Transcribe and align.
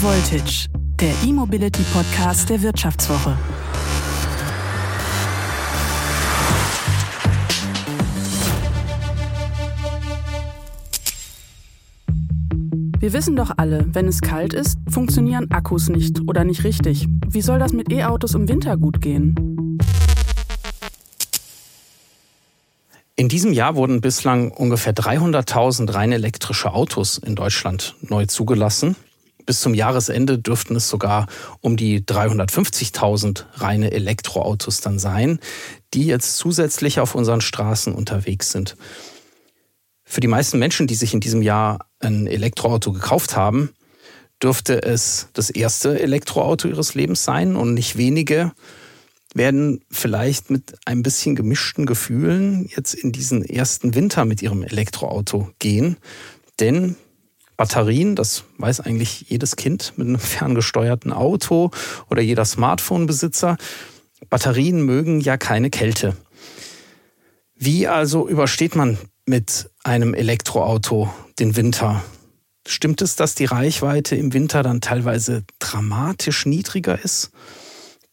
Voltage, 0.00 0.68
der 1.00 1.12
E-Mobility 1.26 1.82
Podcast 1.92 2.48
der 2.48 2.62
Wirtschaftswoche. 2.62 3.36
Wir 13.00 13.12
wissen 13.12 13.34
doch 13.34 13.50
alle, 13.56 13.86
wenn 13.92 14.06
es 14.06 14.20
kalt 14.20 14.54
ist, 14.54 14.78
funktionieren 14.88 15.50
Akkus 15.50 15.88
nicht 15.88 16.20
oder 16.28 16.44
nicht 16.44 16.62
richtig. 16.62 17.08
Wie 17.28 17.42
soll 17.42 17.58
das 17.58 17.72
mit 17.72 17.90
E-Autos 17.90 18.34
im 18.34 18.48
Winter 18.48 18.76
gut 18.76 19.00
gehen? 19.00 19.78
In 23.16 23.28
diesem 23.28 23.52
Jahr 23.52 23.74
wurden 23.74 24.00
bislang 24.00 24.52
ungefähr 24.52 24.94
300.000 24.94 25.92
rein 25.92 26.12
elektrische 26.12 26.72
Autos 26.72 27.18
in 27.18 27.34
Deutschland 27.34 27.96
neu 28.02 28.26
zugelassen. 28.26 28.94
Bis 29.48 29.60
zum 29.60 29.72
Jahresende 29.72 30.38
dürften 30.38 30.76
es 30.76 30.90
sogar 30.90 31.26
um 31.62 31.78
die 31.78 32.02
350.000 32.02 33.46
reine 33.54 33.92
Elektroautos 33.92 34.82
dann 34.82 34.98
sein, 34.98 35.38
die 35.94 36.04
jetzt 36.04 36.36
zusätzlich 36.36 37.00
auf 37.00 37.14
unseren 37.14 37.40
Straßen 37.40 37.94
unterwegs 37.94 38.52
sind. 38.52 38.76
Für 40.04 40.20
die 40.20 40.28
meisten 40.28 40.58
Menschen, 40.58 40.86
die 40.86 40.94
sich 40.94 41.14
in 41.14 41.20
diesem 41.20 41.40
Jahr 41.40 41.86
ein 41.98 42.26
Elektroauto 42.26 42.92
gekauft 42.92 43.36
haben, 43.36 43.70
dürfte 44.42 44.82
es 44.82 45.28
das 45.32 45.48
erste 45.48 45.98
Elektroauto 45.98 46.68
ihres 46.68 46.94
Lebens 46.94 47.24
sein 47.24 47.56
und 47.56 47.72
nicht 47.72 47.96
wenige 47.96 48.52
werden 49.32 49.82
vielleicht 49.90 50.50
mit 50.50 50.74
ein 50.84 51.02
bisschen 51.02 51.36
gemischten 51.36 51.86
Gefühlen 51.86 52.66
jetzt 52.66 52.92
in 52.92 53.12
diesen 53.12 53.46
ersten 53.46 53.94
Winter 53.94 54.26
mit 54.26 54.42
ihrem 54.42 54.62
Elektroauto 54.62 55.48
gehen. 55.58 55.96
Denn 56.60 56.96
Batterien, 57.58 58.14
das 58.14 58.44
weiß 58.56 58.80
eigentlich 58.80 59.26
jedes 59.28 59.56
Kind 59.56 59.92
mit 59.96 60.06
einem 60.06 60.18
ferngesteuerten 60.18 61.12
Auto 61.12 61.70
oder 62.08 62.22
jeder 62.22 62.46
Smartphone-Besitzer, 62.46 63.58
Batterien 64.30 64.82
mögen 64.82 65.20
ja 65.20 65.36
keine 65.36 65.68
Kälte. 65.68 66.16
Wie 67.56 67.86
also 67.88 68.28
übersteht 68.28 68.76
man 68.76 68.96
mit 69.26 69.70
einem 69.84 70.14
Elektroauto 70.14 71.12
den 71.38 71.56
Winter. 71.56 72.02
Stimmt 72.66 73.02
es, 73.02 73.16
dass 73.16 73.34
die 73.34 73.44
Reichweite 73.44 74.14
im 74.14 74.32
Winter 74.32 74.62
dann 74.62 74.80
teilweise 74.80 75.42
dramatisch 75.58 76.46
niedriger 76.46 77.02
ist? 77.02 77.32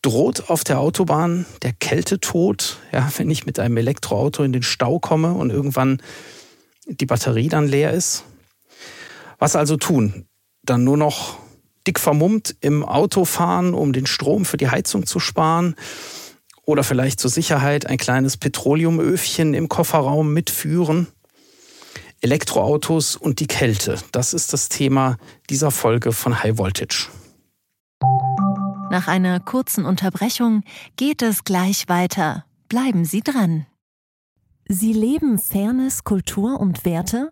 Droht 0.01 0.49
auf 0.49 0.63
der 0.63 0.79
Autobahn 0.79 1.45
der 1.61 1.73
Kältetod, 1.73 2.77
ja, 2.91 3.11
wenn 3.17 3.29
ich 3.29 3.45
mit 3.45 3.59
einem 3.59 3.77
Elektroauto 3.77 4.43
in 4.43 4.53
den 4.53 4.63
Stau 4.63 4.99
komme 4.99 5.33
und 5.33 5.51
irgendwann 5.51 6.01
die 6.87 7.05
Batterie 7.05 7.49
dann 7.49 7.67
leer 7.67 7.91
ist? 7.93 8.23
Was 9.37 9.55
also 9.55 9.77
tun? 9.77 10.27
Dann 10.63 10.83
nur 10.83 10.97
noch 10.97 11.37
dick 11.87 11.99
vermummt 11.99 12.55
im 12.61 12.83
Auto 12.83 13.25
fahren, 13.25 13.73
um 13.73 13.93
den 13.93 14.05
Strom 14.05 14.45
für 14.45 14.57
die 14.57 14.69
Heizung 14.69 15.05
zu 15.05 15.19
sparen? 15.19 15.75
Oder 16.63 16.83
vielleicht 16.83 17.19
zur 17.19 17.29
Sicherheit 17.29 17.85
ein 17.85 17.97
kleines 17.97 18.37
Petroleumöfchen 18.37 19.53
im 19.53 19.69
Kofferraum 19.69 20.33
mitführen. 20.33 21.07
Elektroautos 22.21 23.15
und 23.15 23.39
die 23.39 23.45
Kälte, 23.45 23.99
das 24.11 24.33
ist 24.33 24.51
das 24.51 24.67
Thema 24.69 25.17
dieser 25.49 25.69
Folge 25.69 26.11
von 26.11 26.41
High 26.41 26.57
Voltage. 26.57 27.09
Nach 28.89 29.07
einer 29.07 29.39
kurzen 29.39 29.85
Unterbrechung 29.85 30.63
geht 30.95 31.21
es 31.21 31.43
gleich 31.43 31.87
weiter. 31.87 32.45
Bleiben 32.69 33.05
Sie 33.05 33.21
dran. 33.21 33.67
Sie 34.67 34.93
leben 34.93 35.37
Fairness, 35.37 36.03
Kultur 36.03 36.59
und 36.59 36.85
Werte? 36.85 37.31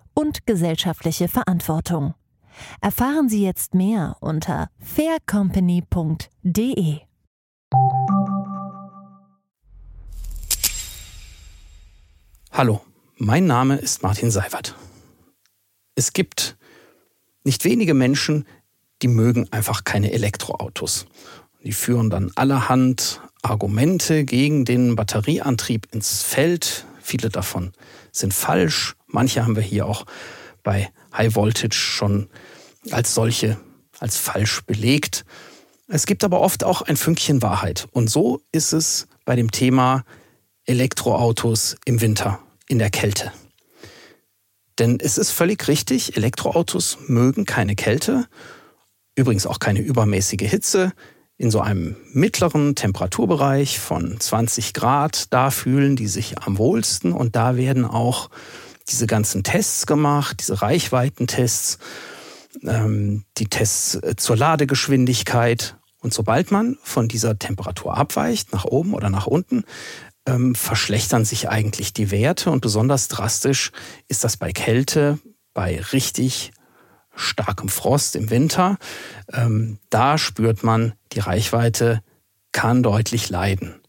und 0.13 0.45
gesellschaftliche 0.45 1.27
Verantwortung. 1.27 2.13
Erfahren 2.81 3.29
Sie 3.29 3.43
jetzt 3.43 3.73
mehr 3.73 4.17
unter 4.19 4.69
faircompany.de. 4.79 6.99
Hallo, 12.51 12.81
mein 13.17 13.45
Name 13.45 13.77
ist 13.77 14.03
Martin 14.03 14.29
Seiwert. 14.29 14.75
Es 15.95 16.13
gibt 16.13 16.57
nicht 17.43 17.63
wenige 17.63 17.93
Menschen, 17.93 18.45
die 19.01 19.07
mögen 19.07 19.51
einfach 19.51 19.83
keine 19.83 20.11
Elektroautos. 20.11 21.07
Die 21.63 21.71
führen 21.71 22.09
dann 22.09 22.31
allerhand 22.35 23.21
Argumente 23.41 24.25
gegen 24.25 24.65
den 24.65 24.95
Batterieantrieb 24.95 25.87
ins 25.93 26.23
Feld. 26.23 26.85
Viele 27.01 27.29
davon 27.29 27.71
sind 28.11 28.33
falsch. 28.33 28.95
Manche 29.11 29.43
haben 29.43 29.55
wir 29.55 29.63
hier 29.63 29.85
auch 29.85 30.05
bei 30.63 30.89
High 31.13 31.35
Voltage 31.35 31.75
schon 31.75 32.29
als 32.89 33.13
solche, 33.13 33.57
als 33.99 34.17
falsch 34.17 34.61
belegt. 34.65 35.25
Es 35.87 36.05
gibt 36.05 36.23
aber 36.23 36.39
oft 36.39 36.63
auch 36.63 36.81
ein 36.81 36.97
Fünkchen 36.97 37.41
Wahrheit. 37.41 37.87
Und 37.91 38.09
so 38.09 38.41
ist 38.51 38.73
es 38.73 39.07
bei 39.25 39.35
dem 39.35 39.51
Thema 39.51 40.03
Elektroautos 40.65 41.75
im 41.85 42.01
Winter, 42.01 42.39
in 42.67 42.79
der 42.79 42.89
Kälte. 42.89 43.31
Denn 44.79 44.99
es 44.99 45.17
ist 45.17 45.31
völlig 45.31 45.67
richtig, 45.67 46.15
Elektroautos 46.17 46.97
mögen 47.07 47.45
keine 47.45 47.75
Kälte, 47.75 48.27
übrigens 49.15 49.45
auch 49.45 49.59
keine 49.59 49.79
übermäßige 49.79 50.49
Hitze. 50.49 50.93
In 51.37 51.51
so 51.51 51.59
einem 51.59 51.97
mittleren 52.13 52.75
Temperaturbereich 52.75 53.79
von 53.79 54.19
20 54.19 54.73
Grad, 54.73 55.33
da 55.33 55.49
fühlen 55.51 55.95
die 55.95 56.07
sich 56.07 56.39
am 56.39 56.57
wohlsten 56.57 57.11
und 57.11 57.35
da 57.35 57.57
werden 57.57 57.83
auch 57.83 58.29
diese 58.91 59.07
ganzen 59.07 59.43
Tests 59.43 59.85
gemacht, 59.85 60.37
diese 60.39 60.61
Reichweitentests, 60.61 61.79
ähm, 62.63 63.25
die 63.37 63.47
Tests 63.47 63.99
zur 64.17 64.37
Ladegeschwindigkeit 64.37 65.77
und 66.01 66.13
sobald 66.13 66.51
man 66.51 66.77
von 66.83 67.07
dieser 67.07 67.37
Temperatur 67.37 67.95
abweicht, 67.95 68.53
nach 68.53 68.65
oben 68.65 68.93
oder 68.93 69.09
nach 69.09 69.27
unten, 69.27 69.63
ähm, 70.25 70.55
verschlechtern 70.55 71.25
sich 71.25 71.49
eigentlich 71.49 71.93
die 71.93 72.11
Werte 72.11 72.51
und 72.51 72.61
besonders 72.61 73.07
drastisch 73.07 73.71
ist 74.07 74.23
das 74.23 74.37
bei 74.37 74.51
Kälte, 74.51 75.19
bei 75.53 75.79
richtig 75.93 76.51
starkem 77.15 77.69
Frost 77.69 78.15
im 78.15 78.29
Winter. 78.29 78.77
Ähm, 79.31 79.79
da 79.89 80.17
spürt 80.17 80.63
man, 80.63 80.93
die 81.13 81.19
Reichweite 81.19 82.01
kann 82.51 82.83
deutlich 82.83 83.29
leiden. 83.29 83.81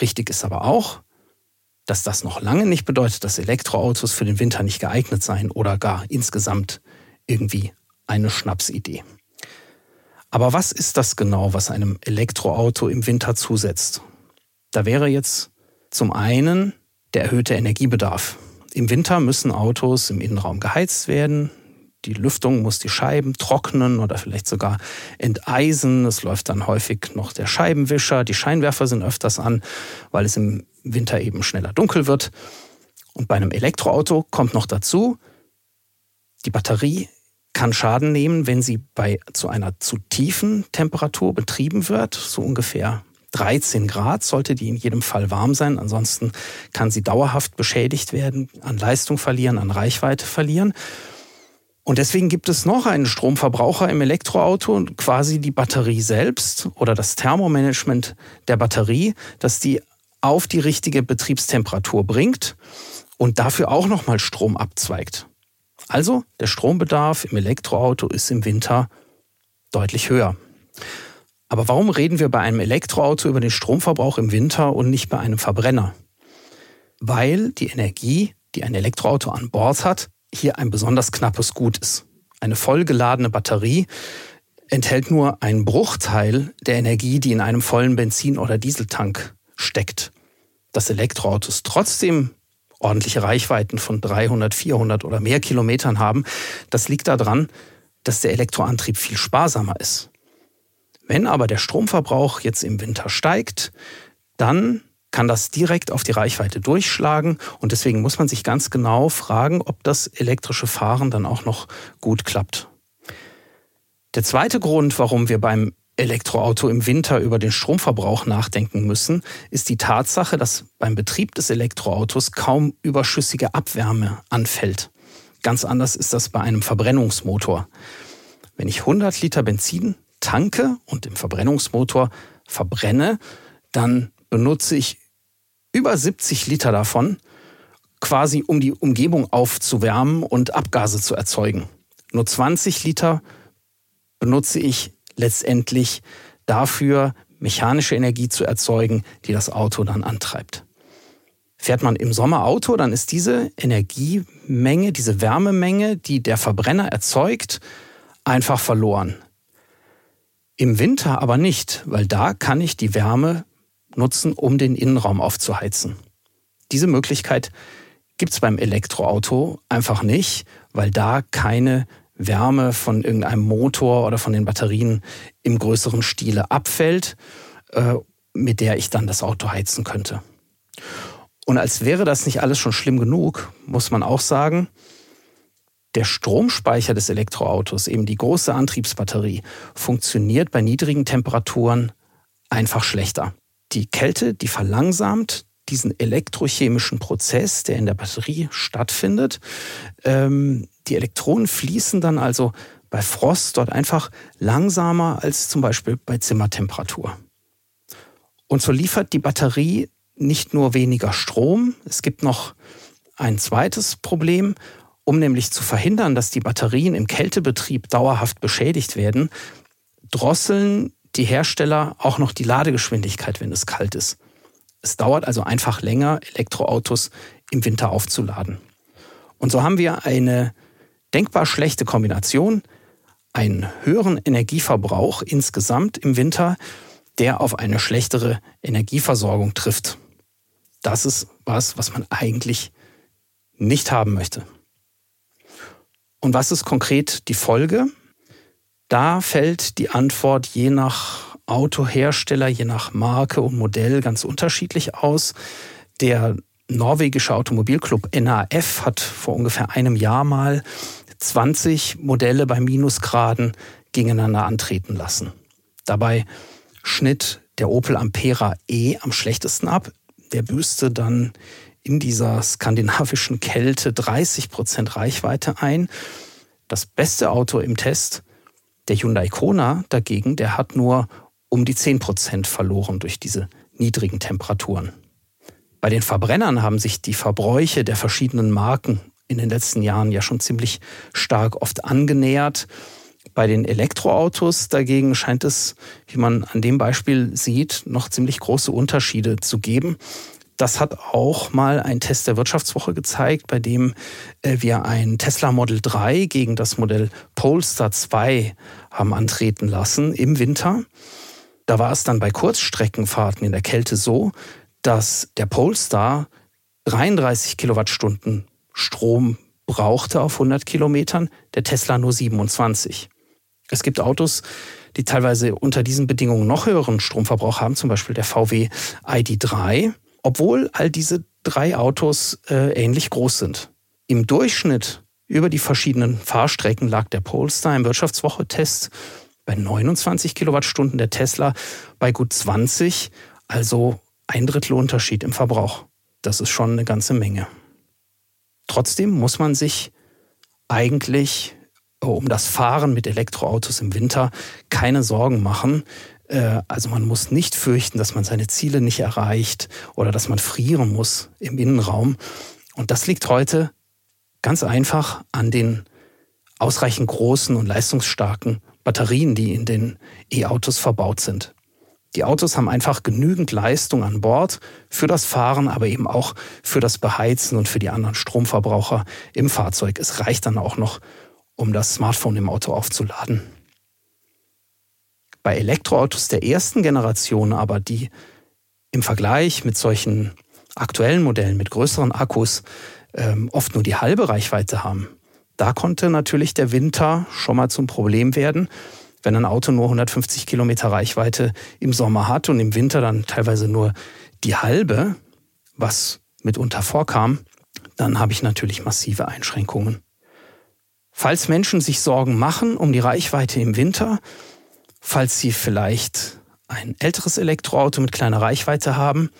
Richtig 0.00 0.30
ist 0.30 0.44
aber 0.44 0.64
auch, 0.64 1.02
dass 1.86 2.02
das 2.02 2.24
noch 2.24 2.42
lange 2.42 2.66
nicht 2.66 2.84
bedeutet, 2.84 3.24
dass 3.24 3.38
Elektroautos 3.38 4.12
für 4.12 4.24
den 4.24 4.38
Winter 4.38 4.62
nicht 4.62 4.80
geeignet 4.80 5.22
seien 5.22 5.50
oder 5.50 5.78
gar 5.78 6.04
insgesamt 6.08 6.80
irgendwie 7.26 7.72
eine 8.06 8.30
Schnapsidee. 8.30 9.02
Aber 10.30 10.52
was 10.52 10.72
ist 10.72 10.96
das 10.96 11.16
genau, 11.16 11.54
was 11.54 11.70
einem 11.70 11.98
Elektroauto 12.04 12.88
im 12.88 13.06
Winter 13.06 13.34
zusetzt? 13.36 14.02
Da 14.72 14.84
wäre 14.84 15.06
jetzt 15.06 15.50
zum 15.90 16.12
einen 16.12 16.74
der 17.14 17.24
erhöhte 17.24 17.54
Energiebedarf. 17.54 18.36
Im 18.74 18.90
Winter 18.90 19.20
müssen 19.20 19.52
Autos 19.52 20.10
im 20.10 20.20
Innenraum 20.20 20.60
geheizt 20.60 21.08
werden. 21.08 21.50
Die 22.04 22.12
Lüftung 22.12 22.62
muss 22.62 22.78
die 22.78 22.88
Scheiben 22.88 23.32
trocknen 23.34 24.00
oder 24.00 24.18
vielleicht 24.18 24.46
sogar 24.46 24.78
enteisen. 25.18 26.04
Es 26.04 26.22
läuft 26.22 26.48
dann 26.48 26.66
häufig 26.66 27.14
noch 27.14 27.32
der 27.32 27.46
Scheibenwischer. 27.46 28.22
Die 28.22 28.34
Scheinwerfer 28.34 28.86
sind 28.86 29.02
öfters 29.02 29.38
an, 29.38 29.62
weil 30.10 30.26
es 30.26 30.36
im 30.36 30.66
Winter 30.94 31.20
eben 31.20 31.42
schneller 31.42 31.72
dunkel 31.72 32.06
wird. 32.06 32.30
Und 33.12 33.28
bei 33.28 33.36
einem 33.36 33.50
Elektroauto 33.50 34.26
kommt 34.30 34.54
noch 34.54 34.66
dazu, 34.66 35.18
die 36.44 36.50
Batterie 36.50 37.08
kann 37.52 37.72
Schaden 37.72 38.12
nehmen, 38.12 38.46
wenn 38.46 38.60
sie 38.60 38.78
bei 38.94 39.18
zu 39.32 39.48
einer 39.48 39.80
zu 39.80 39.96
tiefen 40.10 40.66
Temperatur 40.72 41.32
betrieben 41.32 41.88
wird, 41.88 42.14
so 42.14 42.42
ungefähr 42.42 43.02
13 43.32 43.86
Grad 43.86 44.22
sollte 44.22 44.54
die 44.54 44.68
in 44.68 44.76
jedem 44.76 45.02
Fall 45.02 45.30
warm 45.30 45.54
sein, 45.54 45.78
ansonsten 45.78 46.32
kann 46.72 46.90
sie 46.90 47.02
dauerhaft 47.02 47.56
beschädigt 47.56 48.12
werden, 48.12 48.48
an 48.60 48.78
Leistung 48.78 49.18
verlieren, 49.18 49.58
an 49.58 49.70
Reichweite 49.70 50.24
verlieren. 50.24 50.74
Und 51.82 51.98
deswegen 51.98 52.28
gibt 52.28 52.48
es 52.48 52.66
noch 52.66 52.84
einen 52.86 53.06
Stromverbraucher 53.06 53.88
im 53.88 54.00
Elektroauto, 54.00 54.86
quasi 54.96 55.38
die 55.38 55.52
Batterie 55.52 56.00
selbst 56.00 56.68
oder 56.74 56.94
das 56.94 57.14
Thermomanagement 57.14 58.16
der 58.48 58.56
Batterie, 58.56 59.14
das 59.38 59.60
die 59.60 59.80
auf 60.26 60.46
die 60.46 60.60
richtige 60.60 61.02
Betriebstemperatur 61.02 62.04
bringt 62.04 62.56
und 63.16 63.38
dafür 63.38 63.70
auch 63.70 63.86
nochmal 63.86 64.18
Strom 64.18 64.56
abzweigt. 64.56 65.26
Also 65.88 66.24
der 66.40 66.46
Strombedarf 66.46 67.24
im 67.24 67.36
Elektroauto 67.36 68.08
ist 68.08 68.30
im 68.30 68.44
Winter 68.44 68.88
deutlich 69.70 70.10
höher. 70.10 70.36
Aber 71.48 71.68
warum 71.68 71.90
reden 71.90 72.18
wir 72.18 72.28
bei 72.28 72.40
einem 72.40 72.60
Elektroauto 72.60 73.28
über 73.28 73.40
den 73.40 73.50
Stromverbrauch 73.50 74.18
im 74.18 74.32
Winter 74.32 74.74
und 74.74 74.90
nicht 74.90 75.08
bei 75.08 75.18
einem 75.18 75.38
Verbrenner? 75.38 75.94
Weil 76.98 77.52
die 77.52 77.68
Energie, 77.68 78.34
die 78.54 78.64
ein 78.64 78.74
Elektroauto 78.74 79.30
an 79.30 79.50
Bord 79.50 79.84
hat, 79.84 80.08
hier 80.34 80.58
ein 80.58 80.70
besonders 80.70 81.12
knappes 81.12 81.54
Gut 81.54 81.78
ist. 81.78 82.04
Eine 82.40 82.56
vollgeladene 82.56 83.30
Batterie 83.30 83.86
enthält 84.68 85.10
nur 85.10 85.42
einen 85.42 85.64
Bruchteil 85.64 86.52
der 86.62 86.76
Energie, 86.76 87.20
die 87.20 87.32
in 87.32 87.40
einem 87.40 87.62
vollen 87.62 87.94
Benzin- 87.96 88.38
oder 88.38 88.58
Dieseltank 88.58 89.36
steckt. 89.54 90.12
Dass 90.76 90.90
Elektroautos 90.90 91.62
trotzdem 91.62 92.34
ordentliche 92.80 93.22
Reichweiten 93.22 93.78
von 93.78 94.02
300, 94.02 94.52
400 94.54 95.04
oder 95.06 95.20
mehr 95.20 95.40
Kilometern 95.40 95.98
haben, 95.98 96.24
das 96.68 96.90
liegt 96.90 97.08
daran, 97.08 97.48
dass 98.04 98.20
der 98.20 98.32
Elektroantrieb 98.32 98.98
viel 98.98 99.16
sparsamer 99.16 99.80
ist. 99.80 100.10
Wenn 101.08 101.26
aber 101.26 101.46
der 101.46 101.56
Stromverbrauch 101.56 102.40
jetzt 102.40 102.62
im 102.62 102.78
Winter 102.78 103.08
steigt, 103.08 103.72
dann 104.36 104.82
kann 105.12 105.28
das 105.28 105.50
direkt 105.50 105.90
auf 105.90 106.02
die 106.02 106.12
Reichweite 106.12 106.60
durchschlagen 106.60 107.38
und 107.58 107.72
deswegen 107.72 108.02
muss 108.02 108.18
man 108.18 108.28
sich 108.28 108.44
ganz 108.44 108.68
genau 108.68 109.08
fragen, 109.08 109.62
ob 109.62 109.82
das 109.82 110.06
elektrische 110.08 110.66
Fahren 110.66 111.10
dann 111.10 111.24
auch 111.24 111.46
noch 111.46 111.68
gut 112.02 112.26
klappt. 112.26 112.68
Der 114.14 114.24
zweite 114.24 114.60
Grund, 114.60 114.98
warum 114.98 115.30
wir 115.30 115.40
beim 115.40 115.72
Elektroauto 115.96 116.68
im 116.68 116.86
Winter 116.86 117.20
über 117.20 117.38
den 117.38 117.50
Stromverbrauch 117.50 118.26
nachdenken 118.26 118.86
müssen, 118.86 119.22
ist 119.50 119.68
die 119.68 119.78
Tatsache, 119.78 120.36
dass 120.36 120.64
beim 120.78 120.94
Betrieb 120.94 121.34
des 121.34 121.50
Elektroautos 121.50 122.32
kaum 122.32 122.74
überschüssige 122.82 123.54
Abwärme 123.54 124.22
anfällt. 124.28 124.90
Ganz 125.42 125.64
anders 125.64 125.96
ist 125.96 126.12
das 126.12 126.28
bei 126.28 126.40
einem 126.40 126.62
Verbrennungsmotor. 126.62 127.68
Wenn 128.56 128.68
ich 128.68 128.80
100 128.80 129.20
Liter 129.20 129.42
Benzin 129.42 129.94
tanke 130.20 130.76
und 130.86 131.06
im 131.06 131.16
Verbrennungsmotor 131.16 132.10
verbrenne, 132.46 133.18
dann 133.72 134.12
benutze 134.28 134.76
ich 134.76 134.98
über 135.72 135.96
70 135.96 136.46
Liter 136.46 136.72
davon, 136.72 137.18
quasi 138.00 138.42
um 138.46 138.60
die 138.60 138.72
Umgebung 138.72 139.32
aufzuwärmen 139.32 140.22
und 140.22 140.54
Abgase 140.54 141.00
zu 141.00 141.14
erzeugen. 141.14 141.68
Nur 142.12 142.26
20 142.26 142.84
Liter 142.84 143.22
benutze 144.18 144.58
ich 144.58 144.95
letztendlich 145.16 146.02
dafür, 146.46 147.14
mechanische 147.38 147.96
Energie 147.96 148.28
zu 148.28 148.44
erzeugen, 148.44 149.02
die 149.24 149.32
das 149.32 149.50
Auto 149.50 149.84
dann 149.84 150.04
antreibt. 150.04 150.64
Fährt 151.56 151.82
man 151.82 151.96
im 151.96 152.12
Sommer 152.12 152.44
Auto, 152.44 152.76
dann 152.76 152.92
ist 152.92 153.12
diese 153.12 153.50
Energiemenge, 153.56 154.92
diese 154.92 155.20
Wärmemenge, 155.20 155.96
die 155.96 156.22
der 156.22 156.36
Verbrenner 156.36 156.88
erzeugt, 156.88 157.60
einfach 158.24 158.60
verloren. 158.60 159.16
Im 160.56 160.78
Winter 160.78 161.22
aber 161.22 161.36
nicht, 161.36 161.82
weil 161.86 162.06
da 162.06 162.34
kann 162.34 162.60
ich 162.60 162.76
die 162.76 162.94
Wärme 162.94 163.44
nutzen, 163.94 164.32
um 164.32 164.58
den 164.58 164.74
Innenraum 164.74 165.20
aufzuheizen. 165.20 165.96
Diese 166.72 166.86
Möglichkeit 166.86 167.50
gibt 168.18 168.32
es 168.32 168.40
beim 168.40 168.58
Elektroauto 168.58 169.60
einfach 169.68 170.02
nicht, 170.02 170.46
weil 170.72 170.90
da 170.90 171.22
keine 171.22 171.86
Wärme 172.18 172.72
von 172.72 173.02
irgendeinem 173.02 173.40
Motor 173.40 174.06
oder 174.06 174.18
von 174.18 174.32
den 174.32 174.44
Batterien 174.44 175.02
im 175.42 175.58
größeren 175.58 176.02
Stile 176.02 176.50
abfällt, 176.50 177.16
äh, 177.72 177.94
mit 178.34 178.60
der 178.60 178.76
ich 178.76 178.90
dann 178.90 179.06
das 179.06 179.22
Auto 179.22 179.50
heizen 179.50 179.84
könnte. 179.84 180.22
Und 181.46 181.58
als 181.58 181.84
wäre 181.84 182.04
das 182.04 182.26
nicht 182.26 182.42
alles 182.42 182.58
schon 182.58 182.72
schlimm 182.72 182.98
genug, 182.98 183.52
muss 183.66 183.90
man 183.90 184.02
auch 184.02 184.20
sagen, 184.20 184.68
der 185.94 186.04
Stromspeicher 186.04 186.92
des 186.92 187.08
Elektroautos, 187.08 187.88
eben 187.88 188.04
die 188.04 188.16
große 188.16 188.52
Antriebsbatterie, 188.52 189.42
funktioniert 189.74 190.50
bei 190.50 190.60
niedrigen 190.60 191.04
Temperaturen 191.06 191.92
einfach 192.50 192.84
schlechter. 192.84 193.32
Die 193.72 193.86
Kälte, 193.86 194.34
die 194.34 194.48
verlangsamt 194.48 195.45
diesen 195.68 195.98
elektrochemischen 195.98 196.98
Prozess, 196.98 197.62
der 197.62 197.76
in 197.76 197.86
der 197.86 197.94
Batterie 197.94 198.48
stattfindet. 198.50 199.40
Ähm, 200.04 200.68
die 200.86 200.96
Elektronen 200.96 201.46
fließen 201.46 202.00
dann 202.00 202.18
also 202.18 202.52
bei 202.90 203.02
Frost 203.02 203.56
dort 203.56 203.72
einfach 203.72 204.10
langsamer 204.38 205.18
als 205.22 205.48
zum 205.48 205.60
Beispiel 205.60 205.96
bei 205.96 206.18
Zimmertemperatur. 206.18 207.18
Und 208.46 208.62
so 208.62 208.72
liefert 208.72 209.12
die 209.12 209.18
Batterie 209.18 209.90
nicht 210.14 210.54
nur 210.54 210.72
weniger 210.72 211.12
Strom, 211.12 211.74
es 211.84 212.02
gibt 212.02 212.22
noch 212.22 212.54
ein 213.16 213.38
zweites 213.38 213.96
Problem, 213.96 214.54
um 215.04 215.18
nämlich 215.18 215.50
zu 215.50 215.62
verhindern, 215.62 216.14
dass 216.14 216.30
die 216.30 216.40
Batterien 216.40 216.94
im 216.94 217.06
Kältebetrieb 217.06 217.88
dauerhaft 217.88 218.40
beschädigt 218.40 218.96
werden, 218.96 219.30
drosseln 220.10 220.92
die 221.16 221.24
Hersteller 221.24 221.96
auch 221.98 222.18
noch 222.18 222.32
die 222.32 222.44
Ladegeschwindigkeit, 222.44 223.40
wenn 223.40 223.52
es 223.52 223.66
kalt 223.66 223.94
ist. 223.94 224.18
Es 224.86 224.96
dauert 224.96 225.26
also 225.26 225.42
einfach 225.42 225.82
länger, 225.82 226.20
Elektroautos 226.34 227.10
im 227.50 227.64
Winter 227.64 227.90
aufzuladen. 227.90 228.58
Und 229.36 229.50
so 229.50 229.64
haben 229.64 229.78
wir 229.78 230.06
eine 230.06 230.54
denkbar 231.12 231.44
schlechte 231.44 231.84
Kombination, 231.84 232.62
einen 233.32 233.66
höheren 233.82 234.20
Energieverbrauch 234.24 235.22
insgesamt 235.22 235.98
im 235.98 236.16
Winter, 236.16 236.56
der 237.18 237.40
auf 237.40 237.58
eine 237.58 237.80
schlechtere 237.80 238.38
Energieversorgung 238.62 239.54
trifft. 239.54 239.98
Das 240.82 241.04
ist 241.04 241.26
was, 241.44 241.76
was 241.76 241.92
man 241.92 242.06
eigentlich 242.08 242.70
nicht 243.56 243.90
haben 243.90 244.14
möchte. 244.14 244.46
Und 246.20 246.32
was 246.32 246.52
ist 246.52 246.64
konkret 246.64 247.26
die 247.26 247.34
Folge? 247.34 247.88
Da 248.86 249.20
fällt 249.20 249.78
die 249.78 249.90
Antwort 249.90 250.46
je 250.46 250.70
nach 250.70 251.35
Autohersteller, 251.46 252.48
je 252.48 252.64
nach 252.64 252.92
Marke 252.92 253.40
und 253.40 253.56
Modell 253.56 254.00
ganz 254.00 254.24
unterschiedlich 254.24 254.94
aus. 254.94 255.34
Der 256.00 256.36
norwegische 256.68 257.34
Automobilclub 257.34 258.14
NAF 258.14 258.84
hat 258.84 259.00
vor 259.00 259.36
ungefähr 259.36 259.70
einem 259.70 259.96
Jahr 259.96 260.24
mal 260.24 260.62
20 261.18 261.98
Modelle 262.00 262.46
bei 262.46 262.60
Minusgraden 262.60 263.52
gegeneinander 263.92 264.44
antreten 264.44 264.96
lassen. 264.96 265.32
Dabei 265.84 266.24
schnitt 266.82 267.40
der 267.58 267.70
Opel 267.70 267.96
Ampera 267.96 268.54
E 268.68 268.98
am 269.00 269.12
schlechtesten 269.12 269.68
ab. 269.68 269.90
Der 270.32 270.42
büßte 270.42 270.90
dann 270.90 271.32
in 271.82 272.00
dieser 272.00 272.42
skandinavischen 272.42 273.40
Kälte 273.40 273.92
30 273.92 274.50
Prozent 274.50 274.96
Reichweite 274.96 275.62
ein. 275.62 275.88
Das 276.68 276.84
beste 276.84 277.30
Auto 277.30 277.60
im 277.60 277.76
Test, 277.76 278.24
der 278.88 278.96
Hyundai 278.96 279.28
Kona 279.28 279.84
dagegen, 279.88 280.34
der 280.36 280.58
hat 280.58 280.74
nur 280.74 281.08
um 281.48 281.64
die 281.64 281.74
10 281.74 281.98
Prozent 281.98 282.46
verloren 282.46 282.98
durch 282.98 283.18
diese 283.18 283.48
niedrigen 283.72 284.20
Temperaturen. 284.20 284.92
Bei 285.80 285.90
den 285.90 286.02
Verbrennern 286.02 286.62
haben 286.62 286.78
sich 286.78 287.02
die 287.02 287.14
Verbräuche 287.14 287.84
der 287.84 287.96
verschiedenen 287.96 288.50
Marken 288.50 289.00
in 289.28 289.38
den 289.38 289.48
letzten 289.48 289.82
Jahren 289.82 290.12
ja 290.12 290.22
schon 290.22 290.40
ziemlich 290.40 290.80
stark 291.12 291.60
oft 291.62 291.84
angenähert. 291.84 292.66
Bei 293.34 293.46
den 293.46 293.64
Elektroautos 293.64 294.68
dagegen 294.68 295.14
scheint 295.14 295.44
es, 295.44 295.74
wie 296.06 296.18
man 296.18 296.44
an 296.44 296.62
dem 296.62 296.78
Beispiel 296.78 297.36
sieht, 297.36 297.82
noch 297.84 298.08
ziemlich 298.08 298.40
große 298.40 298.72
Unterschiede 298.72 299.36
zu 299.36 299.58
geben. 299.58 299.96
Das 300.56 300.80
hat 300.80 300.98
auch 300.98 301.52
mal 301.52 301.80
ein 301.80 302.00
Test 302.00 302.28
der 302.28 302.38
Wirtschaftswoche 302.38 302.94
gezeigt, 302.94 303.46
bei 303.46 303.58
dem 303.58 303.94
äh, 304.40 304.56
wir 304.60 304.86
ein 304.86 305.18
Tesla 305.18 305.52
Model 305.52 305.80
3 305.82 306.26
gegen 306.26 306.56
das 306.56 306.78
Modell 306.78 307.10
Polestar 307.34 307.90
2 307.90 308.54
haben 308.90 309.12
antreten 309.12 309.68
lassen 309.68 310.14
im 310.14 310.38
Winter. 310.38 310.84
Da 311.66 311.78
war 311.78 311.92
es 311.92 312.04
dann 312.04 312.20
bei 312.20 312.30
Kurzstreckenfahrten 312.30 313.44
in 313.44 313.52
der 313.52 313.60
Kälte 313.60 313.96
so, 313.96 314.32
dass 314.82 315.28
der 315.36 315.46
Polestar 315.46 316.28
33 316.84 317.56
Kilowattstunden 317.56 318.46
Strom 318.72 319.36
brauchte 319.66 320.20
auf 320.20 320.34
100 320.34 320.64
Kilometern, 320.64 321.28
der 321.54 321.64
Tesla 321.64 321.98
nur 321.98 322.12
27. 322.12 323.08
Es 323.68 323.82
gibt 323.82 323.98
Autos, 323.98 324.42
die 324.96 325.04
teilweise 325.04 325.56
unter 325.56 325.82
diesen 325.82 326.06
Bedingungen 326.06 326.46
noch 326.46 326.66
höheren 326.66 327.00
Stromverbrauch 327.00 327.60
haben, 327.60 327.74
zum 327.74 327.88
Beispiel 327.88 328.14
der 328.14 328.24
VW 328.24 328.68
ID3, 329.04 329.92
obwohl 330.22 330.70
all 330.72 330.88
diese 330.88 331.24
drei 331.42 331.76
Autos 331.76 332.38
äh, 332.48 332.72
ähnlich 332.80 333.10
groß 333.10 333.38
sind. 333.38 333.72
Im 334.06 334.26
Durchschnitt 334.26 335.02
über 335.26 335.50
die 335.50 335.58
verschiedenen 335.58 336.16
Fahrstrecken 336.18 336.88
lag 336.88 337.08
der 337.08 337.20
Polestar 337.20 337.74
im 337.74 337.84
Wirtschaftswoche-Test 337.84 338.90
bei 339.46 339.54
29 339.54 340.34
Kilowattstunden, 340.34 340.98
der 340.98 341.08
Tesla 341.08 341.54
bei 341.98 342.12
gut 342.12 342.34
20, 342.34 343.10
also 343.48 344.00
ein 344.26 344.46
Drittel 344.46 344.74
Unterschied 344.74 345.24
im 345.24 345.32
Verbrauch. 345.32 345.86
Das 346.20 346.40
ist 346.40 346.50
schon 346.50 346.72
eine 346.72 346.84
ganze 346.84 347.14
Menge. 347.14 347.46
Trotzdem 348.66 349.10
muss 349.10 349.38
man 349.38 349.54
sich 349.54 349.92
eigentlich 350.68 351.56
äh, 352.02 352.06
um 352.06 352.28
das 352.28 352.46
Fahren 352.46 352.92
mit 352.92 353.06
Elektroautos 353.06 353.80
im 353.80 353.94
Winter 353.94 354.32
keine 354.68 355.04
Sorgen 355.04 355.42
machen. 355.42 355.84
Äh, 356.28 356.62
also 356.66 356.88
man 356.88 357.06
muss 357.06 357.30
nicht 357.30 357.54
fürchten, 357.54 357.98
dass 357.98 358.16
man 358.16 358.24
seine 358.24 358.48
Ziele 358.48 358.80
nicht 358.80 358.98
erreicht 358.98 359.68
oder 359.94 360.10
dass 360.10 360.28
man 360.28 360.40
frieren 360.40 360.92
muss 360.92 361.30
im 361.38 361.56
Innenraum. 361.58 362.16
Und 362.74 362.90
das 362.90 363.06
liegt 363.06 363.28
heute 363.28 363.70
ganz 364.42 364.64
einfach 364.64 365.24
an 365.30 365.52
den 365.52 365.84
ausreichend 366.58 367.06
großen 367.06 367.54
und 367.54 367.66
leistungsstarken 367.66 368.60
Batterien, 368.86 369.34
die 369.34 369.52
in 369.52 369.64
den 369.64 369.98
E-Autos 370.32 370.78
verbaut 370.78 371.18
sind. 371.18 371.56
Die 372.14 372.22
Autos 372.22 372.56
haben 372.56 372.68
einfach 372.68 373.02
genügend 373.02 373.50
Leistung 373.50 374.04
an 374.04 374.20
Bord 374.20 374.60
für 374.88 375.08
das 375.08 375.24
Fahren, 375.24 375.66
aber 375.66 375.88
eben 375.88 376.06
auch 376.06 376.36
für 376.62 376.78
das 376.78 376.96
Beheizen 376.96 377.58
und 377.58 377.68
für 377.68 377.80
die 377.80 377.90
anderen 377.90 378.14
Stromverbraucher 378.14 379.04
im 379.34 379.50
Fahrzeug. 379.50 379.98
Es 379.98 380.20
reicht 380.20 380.46
dann 380.46 380.56
auch 380.56 380.76
noch, 380.76 381.00
um 381.56 381.72
das 381.72 381.94
Smartphone 381.94 382.36
im 382.36 382.48
Auto 382.48 382.72
aufzuladen. 382.72 383.42
Bei 385.42 385.56
Elektroautos 385.56 386.28
der 386.28 386.44
ersten 386.44 386.84
Generation 386.84 387.52
aber, 387.52 387.80
die 387.80 388.10
im 388.92 389.02
Vergleich 389.02 389.64
mit 389.64 389.76
solchen 389.76 390.30
aktuellen 390.76 391.24
Modellen 391.24 391.56
mit 391.56 391.70
größeren 391.70 392.12
Akkus 392.12 392.62
ähm, 393.14 393.48
oft 393.52 393.74
nur 393.74 393.82
die 393.82 393.96
halbe 393.96 394.28
Reichweite 394.28 394.84
haben, 394.84 395.08
da 395.56 395.72
konnte 395.72 396.10
natürlich 396.10 396.54
der 396.54 396.72
Winter 396.72 397.26
schon 397.30 397.56
mal 397.56 397.68
zum 397.68 397.86
Problem 397.86 398.36
werden. 398.36 398.68
Wenn 399.22 399.36
ein 399.36 399.44
Auto 399.44 399.72
nur 399.72 399.84
150 399.84 400.46
Kilometer 400.46 400.92
Reichweite 400.92 401.52
im 401.80 401.92
Sommer 401.92 402.28
hat 402.28 402.48
und 402.48 402.60
im 402.60 402.74
Winter 402.74 403.00
dann 403.00 403.24
teilweise 403.26 403.66
nur 403.66 403.92
die 404.44 404.56
halbe, 404.56 405.16
was 405.76 406.20
mitunter 406.42 406.82
vorkam, 406.82 407.40
dann 407.96 408.18
habe 408.18 408.32
ich 408.32 408.42
natürlich 408.42 408.84
massive 408.84 409.28
Einschränkungen. 409.28 410.02
Falls 411.10 411.48
Menschen 411.48 411.80
sich 411.80 412.00
Sorgen 412.00 412.38
machen 412.38 412.76
um 412.76 412.92
die 412.92 412.98
Reichweite 412.98 413.60
im 413.60 413.76
Winter, 413.76 414.20
falls 415.00 415.40
Sie 415.40 415.50
vielleicht 415.50 416.38
ein 416.68 416.94
älteres 416.98 417.38
Elektroauto 417.38 418.00
mit 418.00 418.12
kleiner 418.12 418.40
Reichweite 418.40 418.96
haben. 418.96 419.30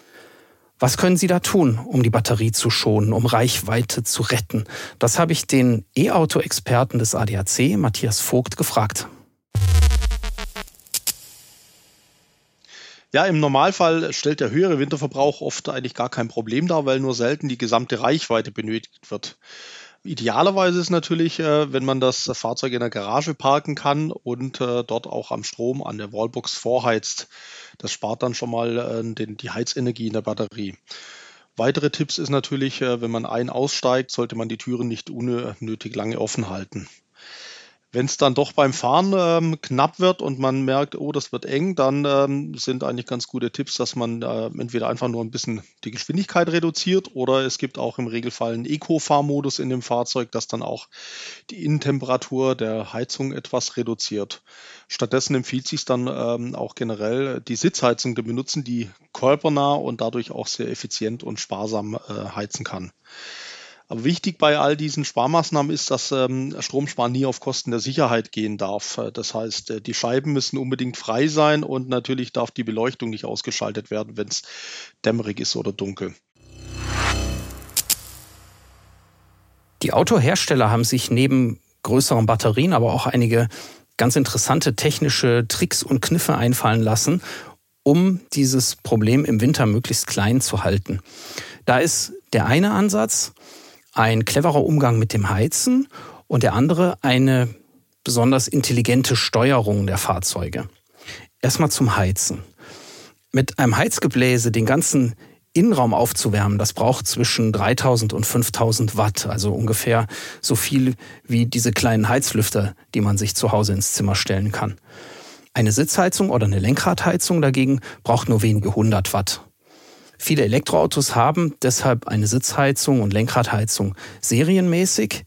Was 0.78 0.98
können 0.98 1.16
Sie 1.16 1.26
da 1.26 1.40
tun, 1.40 1.78
um 1.78 2.02
die 2.02 2.10
Batterie 2.10 2.52
zu 2.52 2.68
schonen, 2.68 3.14
um 3.14 3.24
Reichweite 3.24 4.02
zu 4.02 4.22
retten? 4.22 4.64
Das 4.98 5.18
habe 5.18 5.32
ich 5.32 5.46
den 5.46 5.86
E-Auto-Experten 5.96 6.98
des 6.98 7.14
ADAC, 7.14 7.78
Matthias 7.78 8.20
Vogt, 8.20 8.58
gefragt. 8.58 9.08
Ja, 13.14 13.24
im 13.24 13.40
Normalfall 13.40 14.12
stellt 14.12 14.40
der 14.40 14.50
höhere 14.50 14.78
Winterverbrauch 14.78 15.40
oft 15.40 15.70
eigentlich 15.70 15.94
gar 15.94 16.10
kein 16.10 16.28
Problem 16.28 16.68
dar, 16.68 16.84
weil 16.84 17.00
nur 17.00 17.14
selten 17.14 17.48
die 17.48 17.56
gesamte 17.56 18.02
Reichweite 18.02 18.50
benötigt 18.50 19.10
wird. 19.10 19.38
Idealerweise 20.04 20.80
ist 20.80 20.90
natürlich, 20.90 21.40
äh, 21.40 21.72
wenn 21.72 21.84
man 21.84 22.00
das 22.00 22.30
Fahrzeug 22.34 22.72
in 22.72 22.80
der 22.80 22.90
Garage 22.90 23.34
parken 23.34 23.74
kann 23.74 24.12
und 24.12 24.60
äh, 24.60 24.84
dort 24.84 25.06
auch 25.06 25.30
am 25.30 25.44
Strom 25.44 25.82
an 25.82 25.98
der 25.98 26.12
Wallbox 26.12 26.54
vorheizt. 26.54 27.28
Das 27.78 27.92
spart 27.92 28.22
dann 28.22 28.34
schon 28.34 28.50
mal 28.50 28.78
äh, 29.16 29.26
die 29.26 29.50
Heizenergie 29.50 30.06
in 30.06 30.12
der 30.12 30.22
Batterie. 30.22 30.76
Weitere 31.56 31.90
Tipps 31.90 32.18
ist 32.18 32.28
natürlich, 32.28 32.82
wenn 32.82 33.10
man 33.10 33.24
ein- 33.24 33.48
aussteigt, 33.48 34.10
sollte 34.10 34.36
man 34.36 34.50
die 34.50 34.58
Türen 34.58 34.88
nicht 34.88 35.08
unnötig 35.08 35.96
lange 35.96 36.20
offen 36.20 36.50
halten. 36.50 36.86
Wenn 37.96 38.04
es 38.04 38.18
dann 38.18 38.34
doch 38.34 38.52
beim 38.52 38.74
Fahren 38.74 39.14
ähm, 39.16 39.58
knapp 39.62 40.00
wird 40.00 40.20
und 40.20 40.38
man 40.38 40.66
merkt, 40.66 40.96
oh, 40.96 41.12
das 41.12 41.32
wird 41.32 41.46
eng, 41.46 41.76
dann 41.76 42.04
ähm, 42.04 42.52
sind 42.54 42.84
eigentlich 42.84 43.06
ganz 43.06 43.26
gute 43.26 43.50
Tipps, 43.50 43.76
dass 43.76 43.96
man 43.96 44.20
äh, 44.20 44.48
entweder 44.48 44.90
einfach 44.90 45.08
nur 45.08 45.24
ein 45.24 45.30
bisschen 45.30 45.62
die 45.82 45.92
Geschwindigkeit 45.92 46.50
reduziert 46.50 47.12
oder 47.14 47.46
es 47.46 47.56
gibt 47.56 47.78
auch 47.78 47.98
im 47.98 48.06
Regelfall 48.06 48.52
einen 48.52 48.66
Eco-Fahrmodus 48.66 49.60
in 49.60 49.70
dem 49.70 49.80
Fahrzeug, 49.80 50.30
das 50.30 50.46
dann 50.46 50.60
auch 50.60 50.88
die 51.48 51.64
Innentemperatur 51.64 52.54
der 52.54 52.92
Heizung 52.92 53.32
etwas 53.32 53.78
reduziert. 53.78 54.42
Stattdessen 54.88 55.34
empfiehlt 55.34 55.66
sich 55.66 55.86
dann 55.86 56.06
ähm, 56.06 56.54
auch 56.54 56.74
generell 56.74 57.40
die 57.40 57.56
Sitzheizung 57.56 58.14
zu 58.14 58.22
benutzen, 58.22 58.62
die 58.62 58.90
körpernah 59.14 59.72
und 59.72 60.02
dadurch 60.02 60.32
auch 60.32 60.48
sehr 60.48 60.68
effizient 60.68 61.22
und 61.22 61.40
sparsam 61.40 61.94
äh, 61.94 62.12
heizen 62.34 62.62
kann. 62.62 62.92
Aber 63.88 64.02
wichtig 64.02 64.38
bei 64.38 64.58
all 64.58 64.76
diesen 64.76 65.04
Sparmaßnahmen 65.04 65.70
ist, 65.70 65.92
dass 65.92 66.10
ähm, 66.10 66.56
Stromsparen 66.58 67.12
nie 67.12 67.24
auf 67.24 67.38
Kosten 67.38 67.70
der 67.70 67.78
Sicherheit 67.78 68.32
gehen 68.32 68.58
darf. 68.58 68.98
Äh, 68.98 69.12
das 69.12 69.32
heißt, 69.32 69.70
äh, 69.70 69.80
die 69.80 69.94
Scheiben 69.94 70.32
müssen 70.32 70.58
unbedingt 70.58 70.96
frei 70.96 71.28
sein 71.28 71.62
und 71.62 71.88
natürlich 71.88 72.32
darf 72.32 72.50
die 72.50 72.64
Beleuchtung 72.64 73.10
nicht 73.10 73.24
ausgeschaltet 73.24 73.92
werden, 73.92 74.16
wenn 74.16 74.26
es 74.26 74.42
dämmerig 75.04 75.38
ist 75.38 75.54
oder 75.54 75.72
dunkel. 75.72 76.14
Die 79.82 79.92
Autohersteller 79.92 80.68
haben 80.70 80.84
sich 80.84 81.12
neben 81.12 81.60
größeren 81.84 82.26
Batterien 82.26 82.72
aber 82.72 82.92
auch 82.92 83.06
einige 83.06 83.48
ganz 83.96 84.16
interessante 84.16 84.74
technische 84.74 85.46
Tricks 85.46 85.84
und 85.84 86.02
Kniffe 86.02 86.36
einfallen 86.36 86.82
lassen, 86.82 87.22
um 87.84 88.20
dieses 88.32 88.74
Problem 88.74 89.24
im 89.24 89.40
Winter 89.40 89.64
möglichst 89.64 90.08
klein 90.08 90.40
zu 90.40 90.64
halten. 90.64 91.00
Da 91.66 91.78
ist 91.78 92.14
der 92.32 92.46
eine 92.46 92.72
Ansatz, 92.72 93.32
ein 93.96 94.24
cleverer 94.24 94.62
Umgang 94.62 94.98
mit 94.98 95.12
dem 95.12 95.30
Heizen 95.30 95.88
und 96.26 96.42
der 96.42 96.52
andere 96.52 96.98
eine 97.02 97.48
besonders 98.04 98.46
intelligente 98.46 99.16
Steuerung 99.16 99.86
der 99.86 99.98
Fahrzeuge. 99.98 100.68
Erstmal 101.40 101.70
zum 101.70 101.96
Heizen. 101.96 102.42
Mit 103.32 103.58
einem 103.58 103.76
Heizgebläse 103.76 104.52
den 104.52 104.66
ganzen 104.66 105.14
Innenraum 105.52 105.94
aufzuwärmen, 105.94 106.58
das 106.58 106.74
braucht 106.74 107.06
zwischen 107.06 107.52
3000 107.52 108.12
und 108.12 108.26
5000 108.26 108.96
Watt, 108.96 109.26
also 109.26 109.52
ungefähr 109.52 110.06
so 110.42 110.54
viel 110.54 110.94
wie 111.24 111.46
diese 111.46 111.72
kleinen 111.72 112.08
Heizlüfter, 112.08 112.74
die 112.94 113.00
man 113.00 113.16
sich 113.16 113.34
zu 113.34 113.52
Hause 113.52 113.72
ins 113.72 113.94
Zimmer 113.94 114.14
stellen 114.14 114.52
kann. 114.52 114.76
Eine 115.54 115.72
Sitzheizung 115.72 116.28
oder 116.28 116.44
eine 116.44 116.58
Lenkradheizung 116.58 117.40
dagegen 117.40 117.80
braucht 118.04 118.28
nur 118.28 118.42
wenige 118.42 118.74
hundert 118.74 119.14
Watt. 119.14 119.45
Viele 120.18 120.44
Elektroautos 120.44 121.14
haben 121.14 121.54
deshalb 121.62 122.08
eine 122.08 122.26
Sitzheizung 122.26 123.00
und 123.00 123.12
Lenkradheizung 123.12 123.94
serienmäßig. 124.20 125.24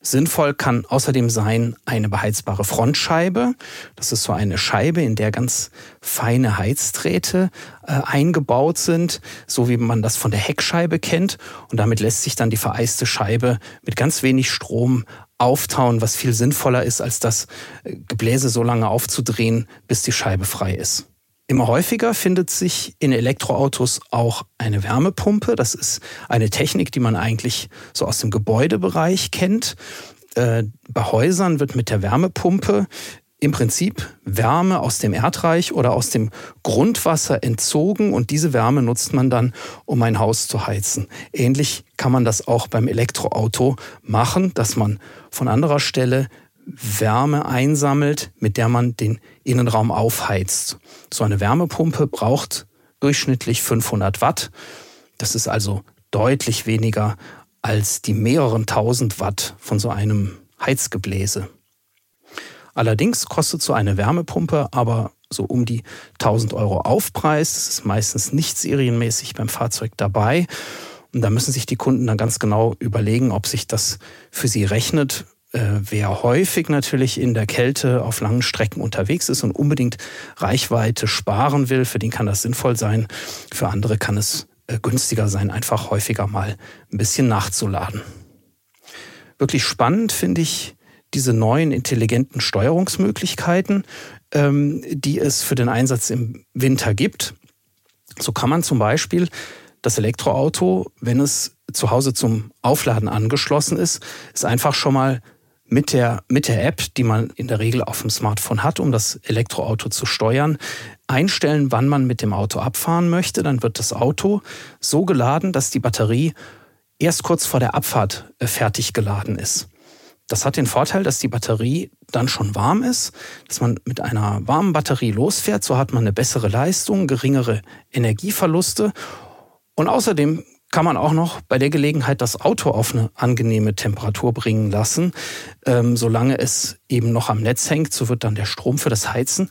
Sinnvoll 0.00 0.54
kann 0.54 0.86
außerdem 0.86 1.28
sein 1.28 1.74
eine 1.84 2.08
beheizbare 2.08 2.62
Frontscheibe. 2.62 3.54
Das 3.96 4.12
ist 4.12 4.22
so 4.22 4.32
eine 4.32 4.56
Scheibe, 4.56 5.02
in 5.02 5.16
der 5.16 5.32
ganz 5.32 5.70
feine 6.00 6.56
Heizdrähte 6.56 7.50
äh, 7.84 8.00
eingebaut 8.04 8.78
sind, 8.78 9.20
so 9.48 9.68
wie 9.68 9.76
man 9.76 10.00
das 10.00 10.16
von 10.16 10.30
der 10.30 10.38
Heckscheibe 10.38 11.00
kennt. 11.00 11.38
Und 11.70 11.78
damit 11.78 11.98
lässt 11.98 12.22
sich 12.22 12.36
dann 12.36 12.48
die 12.48 12.56
vereiste 12.56 13.06
Scheibe 13.06 13.58
mit 13.82 13.96
ganz 13.96 14.22
wenig 14.22 14.52
Strom 14.52 15.04
auftauen, 15.36 16.00
was 16.00 16.14
viel 16.14 16.32
sinnvoller 16.32 16.84
ist, 16.84 17.00
als 17.00 17.18
das 17.18 17.48
äh, 17.82 17.96
Gebläse 18.06 18.50
so 18.50 18.62
lange 18.62 18.88
aufzudrehen, 18.88 19.66
bis 19.88 20.02
die 20.02 20.12
Scheibe 20.12 20.44
frei 20.44 20.74
ist. 20.74 21.06
Immer 21.50 21.66
häufiger 21.66 22.12
findet 22.12 22.50
sich 22.50 22.94
in 22.98 23.10
Elektroautos 23.10 24.00
auch 24.10 24.42
eine 24.58 24.82
Wärmepumpe. 24.82 25.56
Das 25.56 25.74
ist 25.74 26.02
eine 26.28 26.50
Technik, 26.50 26.92
die 26.92 27.00
man 27.00 27.16
eigentlich 27.16 27.70
so 27.94 28.04
aus 28.04 28.18
dem 28.18 28.30
Gebäudebereich 28.30 29.30
kennt. 29.30 29.74
Äh, 30.34 30.64
bei 30.90 31.04
Häusern 31.04 31.58
wird 31.58 31.74
mit 31.74 31.88
der 31.88 32.02
Wärmepumpe 32.02 32.86
im 33.40 33.52
Prinzip 33.52 34.06
Wärme 34.24 34.80
aus 34.80 34.98
dem 34.98 35.14
Erdreich 35.14 35.72
oder 35.72 35.94
aus 35.94 36.10
dem 36.10 36.28
Grundwasser 36.64 37.42
entzogen 37.42 38.12
und 38.12 38.28
diese 38.28 38.52
Wärme 38.52 38.82
nutzt 38.82 39.14
man 39.14 39.30
dann, 39.30 39.54
um 39.86 40.02
ein 40.02 40.18
Haus 40.18 40.48
zu 40.48 40.66
heizen. 40.66 41.06
Ähnlich 41.32 41.84
kann 41.96 42.12
man 42.12 42.26
das 42.26 42.46
auch 42.46 42.66
beim 42.66 42.88
Elektroauto 42.88 43.76
machen, 44.02 44.52
dass 44.52 44.76
man 44.76 44.98
von 45.30 45.48
anderer 45.48 45.80
Stelle 45.80 46.28
Wärme 46.76 47.46
einsammelt, 47.46 48.30
mit 48.38 48.56
der 48.56 48.68
man 48.68 48.96
den 48.96 49.20
Innenraum 49.42 49.90
aufheizt. 49.90 50.78
So 51.12 51.24
eine 51.24 51.40
Wärmepumpe 51.40 52.06
braucht 52.06 52.66
durchschnittlich 53.00 53.62
500 53.62 54.20
Watt. 54.20 54.50
Das 55.16 55.34
ist 55.34 55.48
also 55.48 55.82
deutlich 56.10 56.66
weniger 56.66 57.16
als 57.62 58.02
die 58.02 58.14
mehreren 58.14 58.66
tausend 58.66 59.18
Watt 59.18 59.54
von 59.58 59.78
so 59.78 59.90
einem 59.90 60.36
Heizgebläse. 60.60 61.48
Allerdings 62.74 63.26
kostet 63.26 63.62
so 63.62 63.72
eine 63.72 63.96
Wärmepumpe 63.96 64.68
aber 64.72 65.12
so 65.30 65.44
um 65.44 65.64
die 65.64 65.82
1000 66.20 66.54
Euro 66.54 66.80
Aufpreis. 66.80 67.54
Das 67.54 67.68
ist 67.68 67.84
meistens 67.84 68.32
nicht 68.32 68.58
serienmäßig 68.58 69.34
beim 69.34 69.48
Fahrzeug 69.48 69.92
dabei. 69.96 70.46
Und 71.14 71.22
da 71.22 71.30
müssen 71.30 71.52
sich 71.52 71.66
die 71.66 71.76
Kunden 71.76 72.06
dann 72.06 72.16
ganz 72.16 72.38
genau 72.38 72.74
überlegen, 72.78 73.32
ob 73.32 73.46
sich 73.46 73.66
das 73.66 73.98
für 74.30 74.48
sie 74.48 74.64
rechnet, 74.64 75.24
wer 75.52 76.22
häufig 76.22 76.68
natürlich 76.68 77.20
in 77.20 77.34
der 77.34 77.46
Kälte 77.46 78.02
auf 78.02 78.20
langen 78.20 78.42
Strecken 78.42 78.80
unterwegs 78.80 79.28
ist 79.28 79.42
und 79.42 79.52
unbedingt 79.52 79.96
Reichweite 80.36 81.06
sparen 81.06 81.70
will, 81.70 81.84
für 81.84 81.98
den 81.98 82.10
kann 82.10 82.26
das 82.26 82.42
sinnvoll 82.42 82.76
sein. 82.76 83.06
Für 83.52 83.68
andere 83.68 83.96
kann 83.96 84.16
es 84.16 84.46
äh, 84.66 84.78
günstiger 84.80 85.28
sein, 85.28 85.50
einfach 85.50 85.90
häufiger 85.90 86.26
mal 86.26 86.56
ein 86.92 86.98
bisschen 86.98 87.28
nachzuladen. 87.28 88.02
Wirklich 89.38 89.64
spannend 89.64 90.12
finde 90.12 90.42
ich 90.42 90.76
diese 91.14 91.32
neuen 91.32 91.72
intelligenten 91.72 92.40
Steuerungsmöglichkeiten, 92.40 93.84
ähm, 94.32 94.84
die 94.90 95.18
es 95.18 95.42
für 95.42 95.54
den 95.54 95.70
Einsatz 95.70 96.10
im 96.10 96.44
Winter 96.52 96.92
gibt. 96.92 97.34
So 98.18 98.32
kann 98.32 98.50
man 98.50 98.62
zum 98.62 98.78
Beispiel 98.78 99.28
das 99.80 99.96
Elektroauto, 99.96 100.90
wenn 101.00 101.20
es 101.20 101.56
zu 101.72 101.90
Hause 101.90 102.12
zum 102.12 102.50
Aufladen 102.62 103.08
angeschlossen 103.08 103.78
ist, 103.78 104.04
ist 104.34 104.44
einfach 104.44 104.74
schon 104.74 104.94
mal 104.94 105.22
mit 105.68 105.92
der, 105.92 106.22
mit 106.28 106.48
der 106.48 106.64
App, 106.64 106.82
die 106.96 107.04
man 107.04 107.30
in 107.30 107.46
der 107.46 107.58
Regel 107.58 107.82
auf 107.82 108.00
dem 108.00 108.10
Smartphone 108.10 108.62
hat, 108.62 108.80
um 108.80 108.90
das 108.90 109.16
Elektroauto 109.16 109.90
zu 109.90 110.06
steuern, 110.06 110.58
einstellen, 111.06 111.70
wann 111.70 111.88
man 111.88 112.06
mit 112.06 112.22
dem 112.22 112.32
Auto 112.32 112.58
abfahren 112.60 113.10
möchte. 113.10 113.42
Dann 113.42 113.62
wird 113.62 113.78
das 113.78 113.92
Auto 113.92 114.40
so 114.80 115.04
geladen, 115.04 115.52
dass 115.52 115.70
die 115.70 115.80
Batterie 115.80 116.32
erst 116.98 117.22
kurz 117.22 117.46
vor 117.46 117.60
der 117.60 117.74
Abfahrt 117.74 118.32
äh, 118.38 118.46
fertig 118.46 118.92
geladen 118.92 119.38
ist. 119.38 119.68
Das 120.26 120.44
hat 120.44 120.56
den 120.56 120.66
Vorteil, 120.66 121.02
dass 121.04 121.20
die 121.20 121.28
Batterie 121.28 121.90
dann 122.10 122.28
schon 122.28 122.54
warm 122.54 122.82
ist, 122.82 123.12
dass 123.48 123.62
man 123.62 123.80
mit 123.86 124.00
einer 124.00 124.40
warmen 124.46 124.74
Batterie 124.74 125.10
losfährt. 125.10 125.64
So 125.64 125.78
hat 125.78 125.92
man 125.92 126.02
eine 126.02 126.12
bessere 126.12 126.48
Leistung, 126.48 127.06
geringere 127.06 127.62
Energieverluste. 127.90 128.92
Und 129.74 129.88
außerdem 129.88 130.44
kann 130.70 130.84
man 130.84 130.96
auch 130.96 131.12
noch 131.12 131.40
bei 131.40 131.58
der 131.58 131.70
Gelegenheit 131.70 132.20
das 132.20 132.40
Auto 132.40 132.70
auf 132.70 132.94
eine 132.94 133.10
angenehme 133.14 133.74
Temperatur 133.74 134.32
bringen 134.32 134.70
lassen. 134.70 135.12
Ähm, 135.64 135.96
solange 135.96 136.38
es 136.38 136.78
eben 136.88 137.12
noch 137.12 137.30
am 137.30 137.40
Netz 137.40 137.70
hängt, 137.70 137.92
so 137.92 138.08
wird 138.08 138.24
dann 138.24 138.34
der 138.34 138.44
Strom 138.44 138.78
für 138.78 138.90
das 138.90 139.12
Heizen 139.12 139.50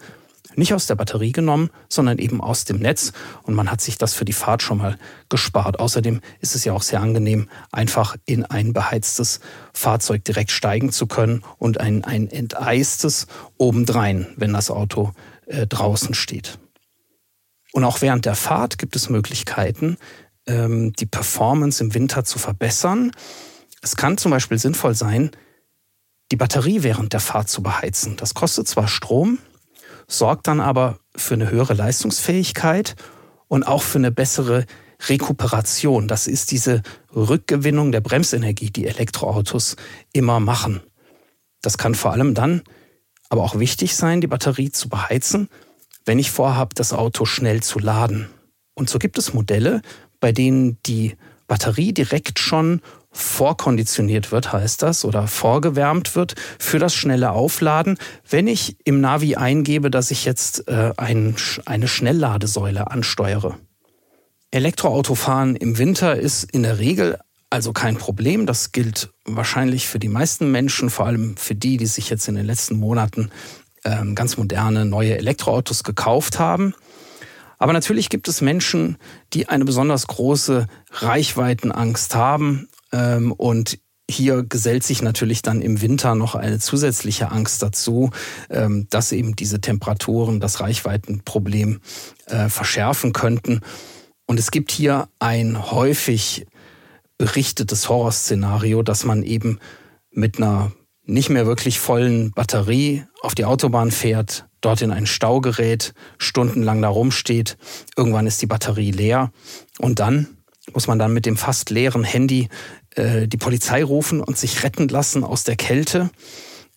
nicht 0.58 0.74
aus 0.74 0.88
der 0.88 0.96
Batterie 0.96 1.32
genommen, 1.32 1.70
sondern 1.88 2.18
eben 2.18 2.42
aus 2.42 2.66
dem 2.66 2.80
Netz. 2.80 3.14
Und 3.44 3.54
man 3.54 3.72
hat 3.72 3.80
sich 3.80 3.98
das 3.98 4.14
für 4.14 4.26
die 4.26 4.34
Fahrt 4.34 4.64
schon 4.64 4.80
mal 4.80 4.98
gespart. 5.30 5.80
Außerdem 5.80 6.22
ist 6.40 6.56
es 6.56 6.66
ja 6.66 6.74
auch 6.74 6.82
sehr 6.82 7.00
angenehm, 7.00 7.48
einfach 7.72 8.16
in 8.26 8.44
ein 8.44 8.74
beheiztes 8.74 9.40
Fahrzeug 9.72 10.26
direkt 10.26 10.52
steigen 10.52 10.92
zu 10.92 11.06
können 11.06 11.44
und 11.60 11.80
ein, 11.80 12.04
ein 12.04 12.30
enteistes 12.30 13.28
obendrein, 13.58 14.28
wenn 14.36 14.54
das 14.54 14.72
Auto 14.72 15.14
äh, 15.46 15.68
draußen 15.68 16.16
steht. 16.16 16.58
Und 17.72 17.84
auch 17.84 18.02
während 18.02 18.26
der 18.26 18.36
Fahrt 18.36 18.80
gibt 18.80 18.96
es 18.96 19.10
Möglichkeiten, 19.10 19.98
ähm, 20.48 20.94
die 20.94 21.06
Performance 21.06 21.84
im 21.84 21.94
Winter 21.94 22.24
zu 22.24 22.40
verbessern. 22.40 23.12
Es 23.82 23.96
kann 23.96 24.18
zum 24.18 24.32
Beispiel 24.32 24.58
sinnvoll 24.58 24.96
sein, 24.96 25.32
die 26.32 26.36
Batterie 26.36 26.84
während 26.84 27.14
der 27.14 27.20
Fahrt 27.20 27.50
zu 27.50 27.62
beheizen. 27.62 28.18
Das 28.18 28.34
kostet 28.34 28.68
zwar 28.68 28.88
Strom, 28.88 29.40
sorgt 30.08 30.48
dann 30.48 30.60
aber 30.60 31.00
für 31.16 31.36
eine 31.36 31.52
höhere 31.52 31.74
Leistungsfähigkeit 31.74 32.96
und 33.48 33.64
auch 33.64 33.82
für 33.82 34.00
eine 34.00 34.12
bessere 34.12 34.66
Rekuperation. 35.08 36.08
Das 36.08 36.28
ist 36.28 36.52
diese 36.52 36.82
Rückgewinnung 37.16 37.92
der 37.92 38.02
Bremsenergie, 38.02 38.72
die 38.72 38.88
Elektroautos 38.88 39.76
immer 40.12 40.40
machen. 40.40 40.82
Das 41.62 41.78
kann 41.78 41.96
vor 41.96 42.12
allem 42.12 42.34
dann 42.34 42.62
aber 43.30 43.44
auch 43.44 43.60
wichtig 43.60 43.96
sein, 43.96 44.22
die 44.22 44.28
Batterie 44.28 44.72
zu 44.72 44.90
beheizen, 44.90 45.50
wenn 46.06 46.20
ich 46.20 46.32
vorhabe, 46.32 46.74
das 46.76 46.94
Auto 46.94 47.26
schnell 47.26 47.62
zu 47.62 47.80
laden. 47.80 48.30
Und 48.74 48.90
so 48.90 49.00
gibt 49.00 49.18
es 49.18 49.34
Modelle, 49.34 49.82
bei 50.20 50.32
denen 50.32 50.78
die 50.86 51.16
Batterie 51.48 51.94
direkt 51.94 52.40
schon 52.40 52.82
vorkonditioniert 53.12 54.32
wird, 54.32 54.54
heißt 54.54 54.82
das, 54.84 55.04
oder 55.04 55.28
vorgewärmt 55.28 56.16
wird 56.16 56.36
für 56.60 56.78
das 56.78 56.94
schnelle 56.94 57.32
Aufladen, 57.32 57.98
wenn 58.30 58.48
ich 58.48 58.78
im 58.84 59.02
Navi 59.02 59.36
eingebe, 59.36 59.90
dass 59.90 60.12
ich 60.12 60.26
jetzt 60.26 60.68
äh, 60.68 60.94
ein, 60.98 61.36
eine 61.66 61.88
Schnellladesäule 61.88 62.92
ansteuere. 62.92 63.58
Elektroautofahren 64.52 65.56
im 65.56 65.78
Winter 65.78 66.16
ist 66.16 66.44
in 66.44 66.64
der 66.64 66.80
Regel 66.80 67.18
also 67.50 67.74
kein 67.74 67.98
Problem. 67.98 68.46
Das 68.46 68.72
gilt 68.72 69.10
wahrscheinlich 69.26 69.88
für 69.88 70.00
die 70.00 70.10
meisten 70.10 70.52
Menschen, 70.52 70.90
vor 70.90 71.06
allem 71.06 71.38
für 71.38 71.56
die, 71.56 71.78
die 71.78 71.86
sich 71.86 72.10
jetzt 72.10 72.28
in 72.28 72.36
den 72.36 72.46
letzten 72.46 72.78
Monaten 72.78 73.32
äh, 73.84 74.06
ganz 74.14 74.38
moderne 74.38 74.86
neue 74.86 75.18
Elektroautos 75.18 75.84
gekauft 75.84 76.40
haben. 76.40 76.74
Aber 77.58 77.74
natürlich 77.74 78.10
gibt 78.10 78.28
es 78.28 78.42
Menschen, 78.42 78.98
die 79.34 79.50
eine 79.50 79.66
besonders 79.66 80.08
große 80.08 80.68
Reichweitenangst 80.92 82.16
haben 82.16 82.70
ähm, 82.92 83.32
und 83.32 83.80
hier 84.10 84.44
gesellt 84.44 84.84
sich 84.84 85.02
natürlich 85.02 85.42
dann 85.42 85.62
im 85.62 85.82
Winter 85.82 86.16
noch 86.16 86.36
eine 86.36 86.60
zusätzliche 86.60 87.32
Angst 87.32 87.62
dazu, 87.62 88.12
ähm, 88.50 88.88
dass 88.90 89.12
eben 89.12 89.36
diese 89.36 89.60
Temperaturen 89.60 90.40
das 90.40 90.62
Reichweitenproblem 90.62 91.82
äh, 92.28 92.48
verschärfen 92.48 93.12
könnten. 93.12 93.62
Und 94.26 94.40
es 94.40 94.52
gibt 94.52 94.72
hier 94.72 95.10
ein 95.20 95.72
häufig 95.72 96.46
berichtetes 97.18 97.90
Horrorszenario, 97.90 98.84
dass 98.84 99.04
man 99.04 99.24
eben 99.24 99.60
mit 100.12 100.38
einer 100.38 100.72
nicht 101.04 101.30
mehr 101.30 101.46
wirklich 101.46 101.80
vollen 101.80 102.32
Batterie 102.32 103.06
auf 103.22 103.36
die 103.36 103.46
Autobahn 103.46 103.92
fährt, 103.92 104.47
dort 104.62 104.82
in 104.82 104.92
einen 104.92 105.08
Stau 105.08 105.42
gerät, 105.42 105.94
stundenlang 106.18 106.82
da 106.82 106.90
rumsteht, 106.90 107.58
irgendwann 107.96 108.28
ist 108.28 108.42
die 108.42 108.48
Batterie 108.48 108.92
leer 108.92 109.32
und 109.80 110.00
dann 110.00 110.28
muss 110.74 110.88
man 110.88 111.00
dann 111.00 111.14
mit 111.14 111.26
dem 111.26 111.38
fast 111.38 111.70
leeren 111.70 112.04
Handy 112.04 112.50
äh, 112.96 113.28
die 113.28 113.38
Polizei 113.38 113.84
rufen 113.84 114.22
und 114.22 114.38
sich 114.38 114.64
retten 114.64 114.88
lassen 114.88 115.24
aus 115.24 115.44
der 115.44 115.56
Kälte. 115.56 116.10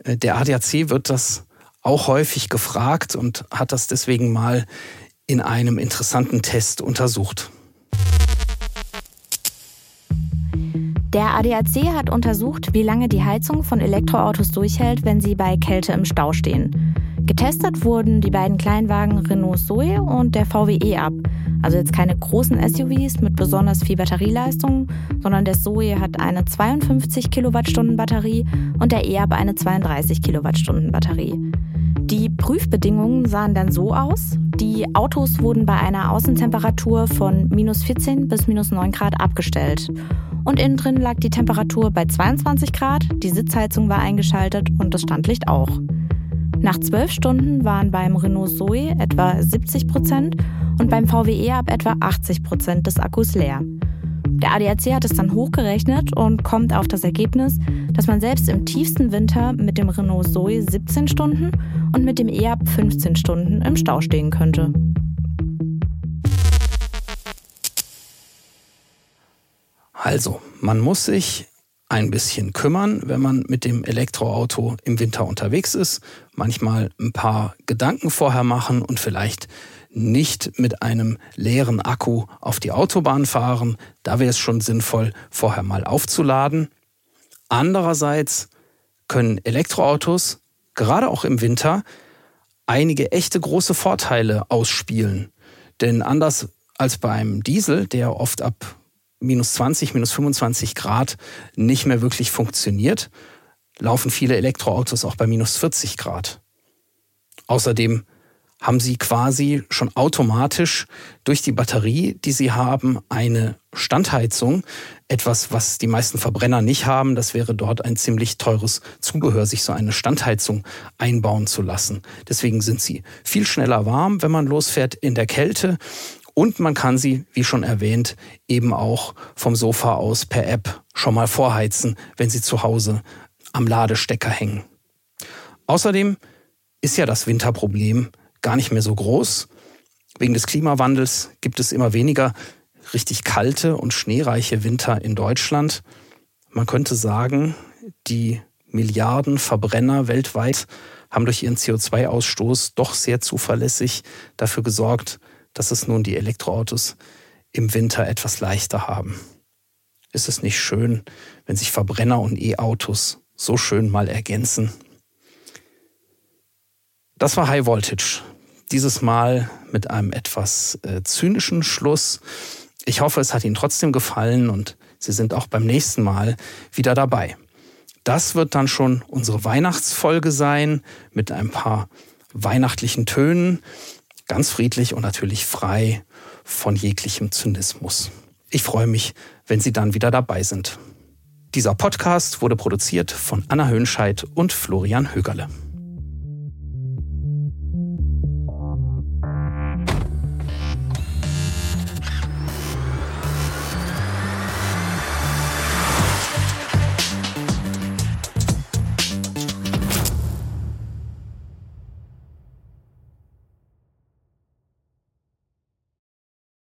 Äh, 0.05 0.17
der 0.17 0.37
ADAC 0.37 0.89
wird 0.91 1.11
das 1.11 1.45
auch 1.83 2.07
häufig 2.07 2.49
gefragt 2.49 3.17
und 3.17 3.45
hat 3.51 3.73
das 3.73 3.87
deswegen 3.87 4.33
mal 4.33 4.67
in 5.27 5.41
einem 5.41 5.79
interessanten 5.79 6.43
Test 6.43 6.81
untersucht. 6.81 7.51
Der 11.13 11.35
ADAC 11.35 11.93
hat 11.95 12.11
untersucht, 12.11 12.73
wie 12.73 12.83
lange 12.83 13.09
die 13.09 13.25
Heizung 13.25 13.65
von 13.65 13.81
Elektroautos 13.81 14.53
durchhält, 14.53 15.05
wenn 15.05 15.21
sie 15.21 15.35
bei 15.35 15.57
Kälte 15.57 15.93
im 15.93 16.05
Stau 16.05 16.33
stehen. 16.33 16.95
Getestet 17.27 17.85
wurden 17.85 18.21
die 18.21 18.31
beiden 18.31 18.57
Kleinwagen 18.57 19.19
Renault 19.19 19.59
Zoe 19.59 20.03
und 20.03 20.35
der 20.35 20.47
VW 20.47 20.79
E-Up. 20.83 21.13
Also 21.63 21.77
jetzt 21.77 21.93
keine 21.93 22.17
großen 22.17 22.57
SUVs 22.69 23.21
mit 23.21 23.37
besonders 23.37 23.83
viel 23.85 23.97
Batterieleistung, 23.97 24.89
sondern 25.23 25.45
der 25.45 25.55
Zoe 25.55 26.01
hat 26.01 26.19
eine 26.19 26.45
52 26.45 27.31
Kilowattstunden 27.31 27.97
Batterie 27.97 28.45
und 28.79 28.93
der 28.93 29.07
E-Up 29.07 29.33
eine 29.33 29.55
32 29.55 30.23
Kilowattstunden 30.23 30.91
Batterie. 30.91 31.39
Die 32.11 32.29
Prüfbedingungen 32.29 33.27
sahen 33.27 33.55
dann 33.55 33.71
so 33.71 33.95
aus. 33.95 34.37
Die 34.57 34.85
Autos 34.95 35.41
wurden 35.41 35.65
bei 35.65 35.79
einer 35.79 36.11
Außentemperatur 36.11 37.07
von 37.07 37.49
minus 37.51 37.85
14 37.85 38.27
bis 38.27 38.47
minus 38.47 38.71
9 38.71 38.91
Grad 38.91 39.21
abgestellt. 39.21 39.89
Und 40.45 40.59
innen 40.59 40.77
drin 40.77 40.97
lag 40.97 41.17
die 41.19 41.31
Temperatur 41.31 41.91
bei 41.91 42.07
22 42.07 42.73
Grad, 42.73 43.07
die 43.23 43.29
Sitzheizung 43.31 43.89
war 43.89 43.99
eingeschaltet 43.99 44.71
und 44.79 44.95
das 44.95 45.03
Standlicht 45.03 45.49
auch. 45.49 45.69
Nach 46.63 46.79
zwölf 46.79 47.11
Stunden 47.11 47.65
waren 47.65 47.91
beim 47.91 48.17
Renault 48.17 48.51
Zoe 48.51 48.95
etwa 48.99 49.43
70 49.43 49.89
Prozent 49.89 50.37
und 50.79 50.91
beim 50.91 51.07
VW 51.07 51.33
E-Up 51.33 51.71
etwa 51.71 51.95
80 52.01 52.43
Prozent 52.43 52.87
des 52.87 52.99
Akkus 52.99 53.35
leer. 53.35 53.63
Der 54.27 54.55
ADAC 54.55 54.93
hat 54.93 55.07
es 55.07 55.17
dann 55.17 55.33
hochgerechnet 55.33 56.15
und 56.15 56.45
kommt 56.45 56.75
auf 56.75 56.87
das 56.87 57.03
Ergebnis, 57.03 57.59
dass 57.93 58.07
man 58.07 58.21
selbst 58.21 58.49
im 58.51 58.67
tiefsten 58.67 59.11
Winter 59.11 59.55
mit 59.55 59.79
dem 59.79 59.89
Renault 59.89 60.29
Zoe 60.31 60.61
17 60.61 61.09
Stunden 61.09 61.51
und 61.95 62.05
mit 62.05 62.19
dem 62.19 62.29
E-Up 62.29 62.69
15 62.69 63.17
Stunden 63.17 63.63
im 63.63 63.77
Stau 63.77 64.03
stehen 64.03 64.31
könnte. 64.31 64.71
Also, 69.95 70.41
man 70.61 70.79
muss 70.79 71.07
sich 71.07 71.50
ein 71.91 72.13
bisschen 72.13 72.53
kümmern, 72.53 73.03
wenn 73.05 73.21
man 73.21 73.45
mit 73.49 73.65
dem 73.65 73.85
Elektroauto 73.85 74.77
im 74.85 75.01
Winter 75.01 75.27
unterwegs 75.27 75.75
ist. 75.75 76.01
Manchmal 76.37 76.91
ein 77.01 77.13
paar 77.13 77.57
Gedanken 77.67 78.11
vorher 78.11 78.45
machen 78.45 78.81
und 78.81 79.01
vielleicht 79.01 79.49
nicht 79.91 80.57
mit 80.57 80.83
einem 80.83 81.19
leeren 81.35 81.81
Akku 81.81 82.27
auf 82.41 82.61
die 82.61 82.71
Autobahn 82.71 83.27
fahren. 83.27 83.77
Da 84.05 84.21
wäre 84.21 84.31
es 84.31 84.39
schon 84.39 84.61
sinnvoll, 84.61 85.13
vorher 85.31 85.65
mal 85.65 85.83
aufzuladen. 85.83 86.69
Andererseits 87.49 88.49
können 89.09 89.41
Elektroautos, 89.43 90.43
gerade 90.77 91.09
auch 91.09 91.25
im 91.25 91.41
Winter, 91.41 91.83
einige 92.67 93.11
echte 93.11 93.41
große 93.41 93.75
Vorteile 93.75 94.49
ausspielen. 94.49 95.33
Denn 95.81 96.03
anders 96.03 96.51
als 96.79 96.99
beim 96.99 97.43
Diesel, 97.43 97.89
der 97.89 98.15
oft 98.15 98.43
ab 98.43 98.80
minus 99.21 99.55
20, 99.55 99.95
minus 99.95 100.13
25 100.13 100.75
Grad 100.75 101.17
nicht 101.57 101.87
mehr 101.87 102.03
wirklich 102.03 102.31
funktioniert, 102.31 103.11
laufen 103.79 104.11
viele 104.11 104.37
Elektroautos 104.37 105.05
auch 105.05 105.17
bei 105.17 105.27
minus 105.27 105.57
40 105.57 105.97
Grad. 105.97 106.41
Außerdem 107.47 108.05
haben 108.61 108.79
sie 108.79 108.97
quasi 108.97 109.63
schon 109.71 109.95
automatisch 109.97 110.87
durch 111.25 111.41
die 111.41 111.53
Batterie, 111.53 112.19
die 112.23 112.33
sie 112.33 112.53
haben, 112.53 112.99
eine 113.09 113.57
Standheizung. 113.73 114.65
Etwas, 115.09 115.51
was 115.51 115.79
die 115.79 115.87
meisten 115.87 116.19
Verbrenner 116.19 116.61
nicht 116.61 116.85
haben. 116.85 117.15
Das 117.15 117.33
wäre 117.33 117.55
dort 117.55 117.85
ein 117.85 117.97
ziemlich 117.97 118.37
teures 118.37 118.83
Zubehör, 119.01 119.47
sich 119.47 119.63
so 119.63 119.73
eine 119.73 119.93
Standheizung 119.93 120.65
einbauen 120.99 121.47
zu 121.47 121.63
lassen. 121.63 122.03
Deswegen 122.29 122.61
sind 122.61 122.83
sie 122.83 123.03
viel 123.25 123.47
schneller 123.47 123.87
warm, 123.87 124.21
wenn 124.23 124.31
man 124.31 124.47
losfährt 124.47 124.95
in 124.95 125.15
der 125.15 125.27
Kälte. 125.27 125.79
Und 126.41 126.59
man 126.59 126.73
kann 126.73 126.97
sie, 126.97 127.27
wie 127.35 127.45
schon 127.45 127.65
erwähnt, 127.65 128.17
eben 128.49 128.73
auch 128.73 129.15
vom 129.37 129.55
Sofa 129.55 129.97
aus 129.97 130.25
per 130.25 130.49
App 130.49 130.83
schon 130.95 131.13
mal 131.13 131.27
vorheizen, 131.27 131.97
wenn 132.17 132.31
sie 132.31 132.41
zu 132.41 132.63
Hause 132.63 133.03
am 133.53 133.67
Ladestecker 133.67 134.31
hängen. 134.31 134.65
Außerdem 135.67 136.17
ist 136.81 136.97
ja 136.97 137.05
das 137.05 137.27
Winterproblem 137.27 138.09
gar 138.41 138.57
nicht 138.57 138.73
mehr 138.73 138.81
so 138.81 138.95
groß. 138.95 139.49
Wegen 140.19 140.33
des 140.33 140.47
Klimawandels 140.47 141.29
gibt 141.43 141.61
es 141.61 141.73
immer 141.73 141.93
weniger 141.93 142.33
richtig 142.95 143.23
kalte 143.23 143.77
und 143.77 143.93
schneereiche 143.93 144.65
Winter 144.65 145.05
in 145.05 145.15
Deutschland. 145.15 145.83
Man 146.49 146.65
könnte 146.65 146.95
sagen, 146.95 147.55
die 148.07 148.41
Milliarden 148.67 149.37
Verbrenner 149.37 150.09
weltweit 150.09 150.69
haben 151.11 151.27
durch 151.27 151.43
ihren 151.43 151.57
CO2-Ausstoß 151.59 152.73
doch 152.77 152.95
sehr 152.95 153.21
zuverlässig 153.21 154.05
dafür 154.39 154.63
gesorgt, 154.63 155.21
dass 155.55 155.71
es 155.71 155.89
nun 155.89 156.03
die 156.03 156.17
Elektroautos 156.17 156.97
im 157.53 157.75
Winter 157.75 158.07
etwas 158.07 158.41
leichter 158.41 158.87
haben. 158.87 159.19
Ist 160.13 160.29
es 160.29 160.43
nicht 160.43 160.59
schön, 160.59 161.03
wenn 161.47 161.57
sich 161.57 161.71
Verbrenner 161.71 162.21
und 162.21 162.41
E-Autos 162.41 163.19
so 163.37 163.57
schön 163.57 163.89
mal 163.89 164.09
ergänzen. 164.09 164.73
Das 167.17 167.37
war 167.37 167.49
High 167.49 167.67
Voltage. 167.67 168.23
Dieses 168.73 169.03
Mal 169.03 169.51
mit 169.73 169.91
einem 169.91 170.13
etwas 170.13 170.79
äh, 170.83 171.03
zynischen 171.03 171.63
Schluss. 171.63 172.21
Ich 172.85 173.01
hoffe, 173.01 173.21
es 173.21 173.35
hat 173.35 173.45
Ihnen 173.45 173.55
trotzdem 173.55 173.93
gefallen 173.93 174.51
und 174.51 174.77
Sie 174.99 175.13
sind 175.13 175.33
auch 175.33 175.47
beim 175.47 175.65
nächsten 175.65 176.03
Mal 176.03 176.37
wieder 176.73 176.95
dabei. 176.95 177.37
Das 178.05 178.35
wird 178.35 178.55
dann 178.55 178.69
schon 178.69 179.03
unsere 179.09 179.45
Weihnachtsfolge 179.45 180.33
sein 180.33 180.83
mit 181.13 181.33
ein 181.33 181.51
paar 181.51 181.89
weihnachtlichen 182.33 183.07
Tönen, 183.07 183.63
ganz 184.31 184.51
friedlich 184.51 184.95
und 184.95 185.03
natürlich 185.03 185.45
frei 185.45 186.05
von 186.45 186.77
jeglichem 186.77 187.33
Zynismus. 187.33 188.13
Ich 188.49 188.63
freue 188.63 188.87
mich, 188.87 189.13
wenn 189.45 189.59
Sie 189.59 189.73
dann 189.73 189.93
wieder 189.93 190.13
dabei 190.13 190.45
sind. 190.45 190.79
Dieser 191.57 191.75
Podcast 191.75 192.41
wurde 192.41 192.55
produziert 192.55 193.11
von 193.11 193.45
Anna 193.49 193.67
Höhnscheid 193.67 194.25
und 194.37 194.53
Florian 194.53 195.17
Högerle. 195.17 195.49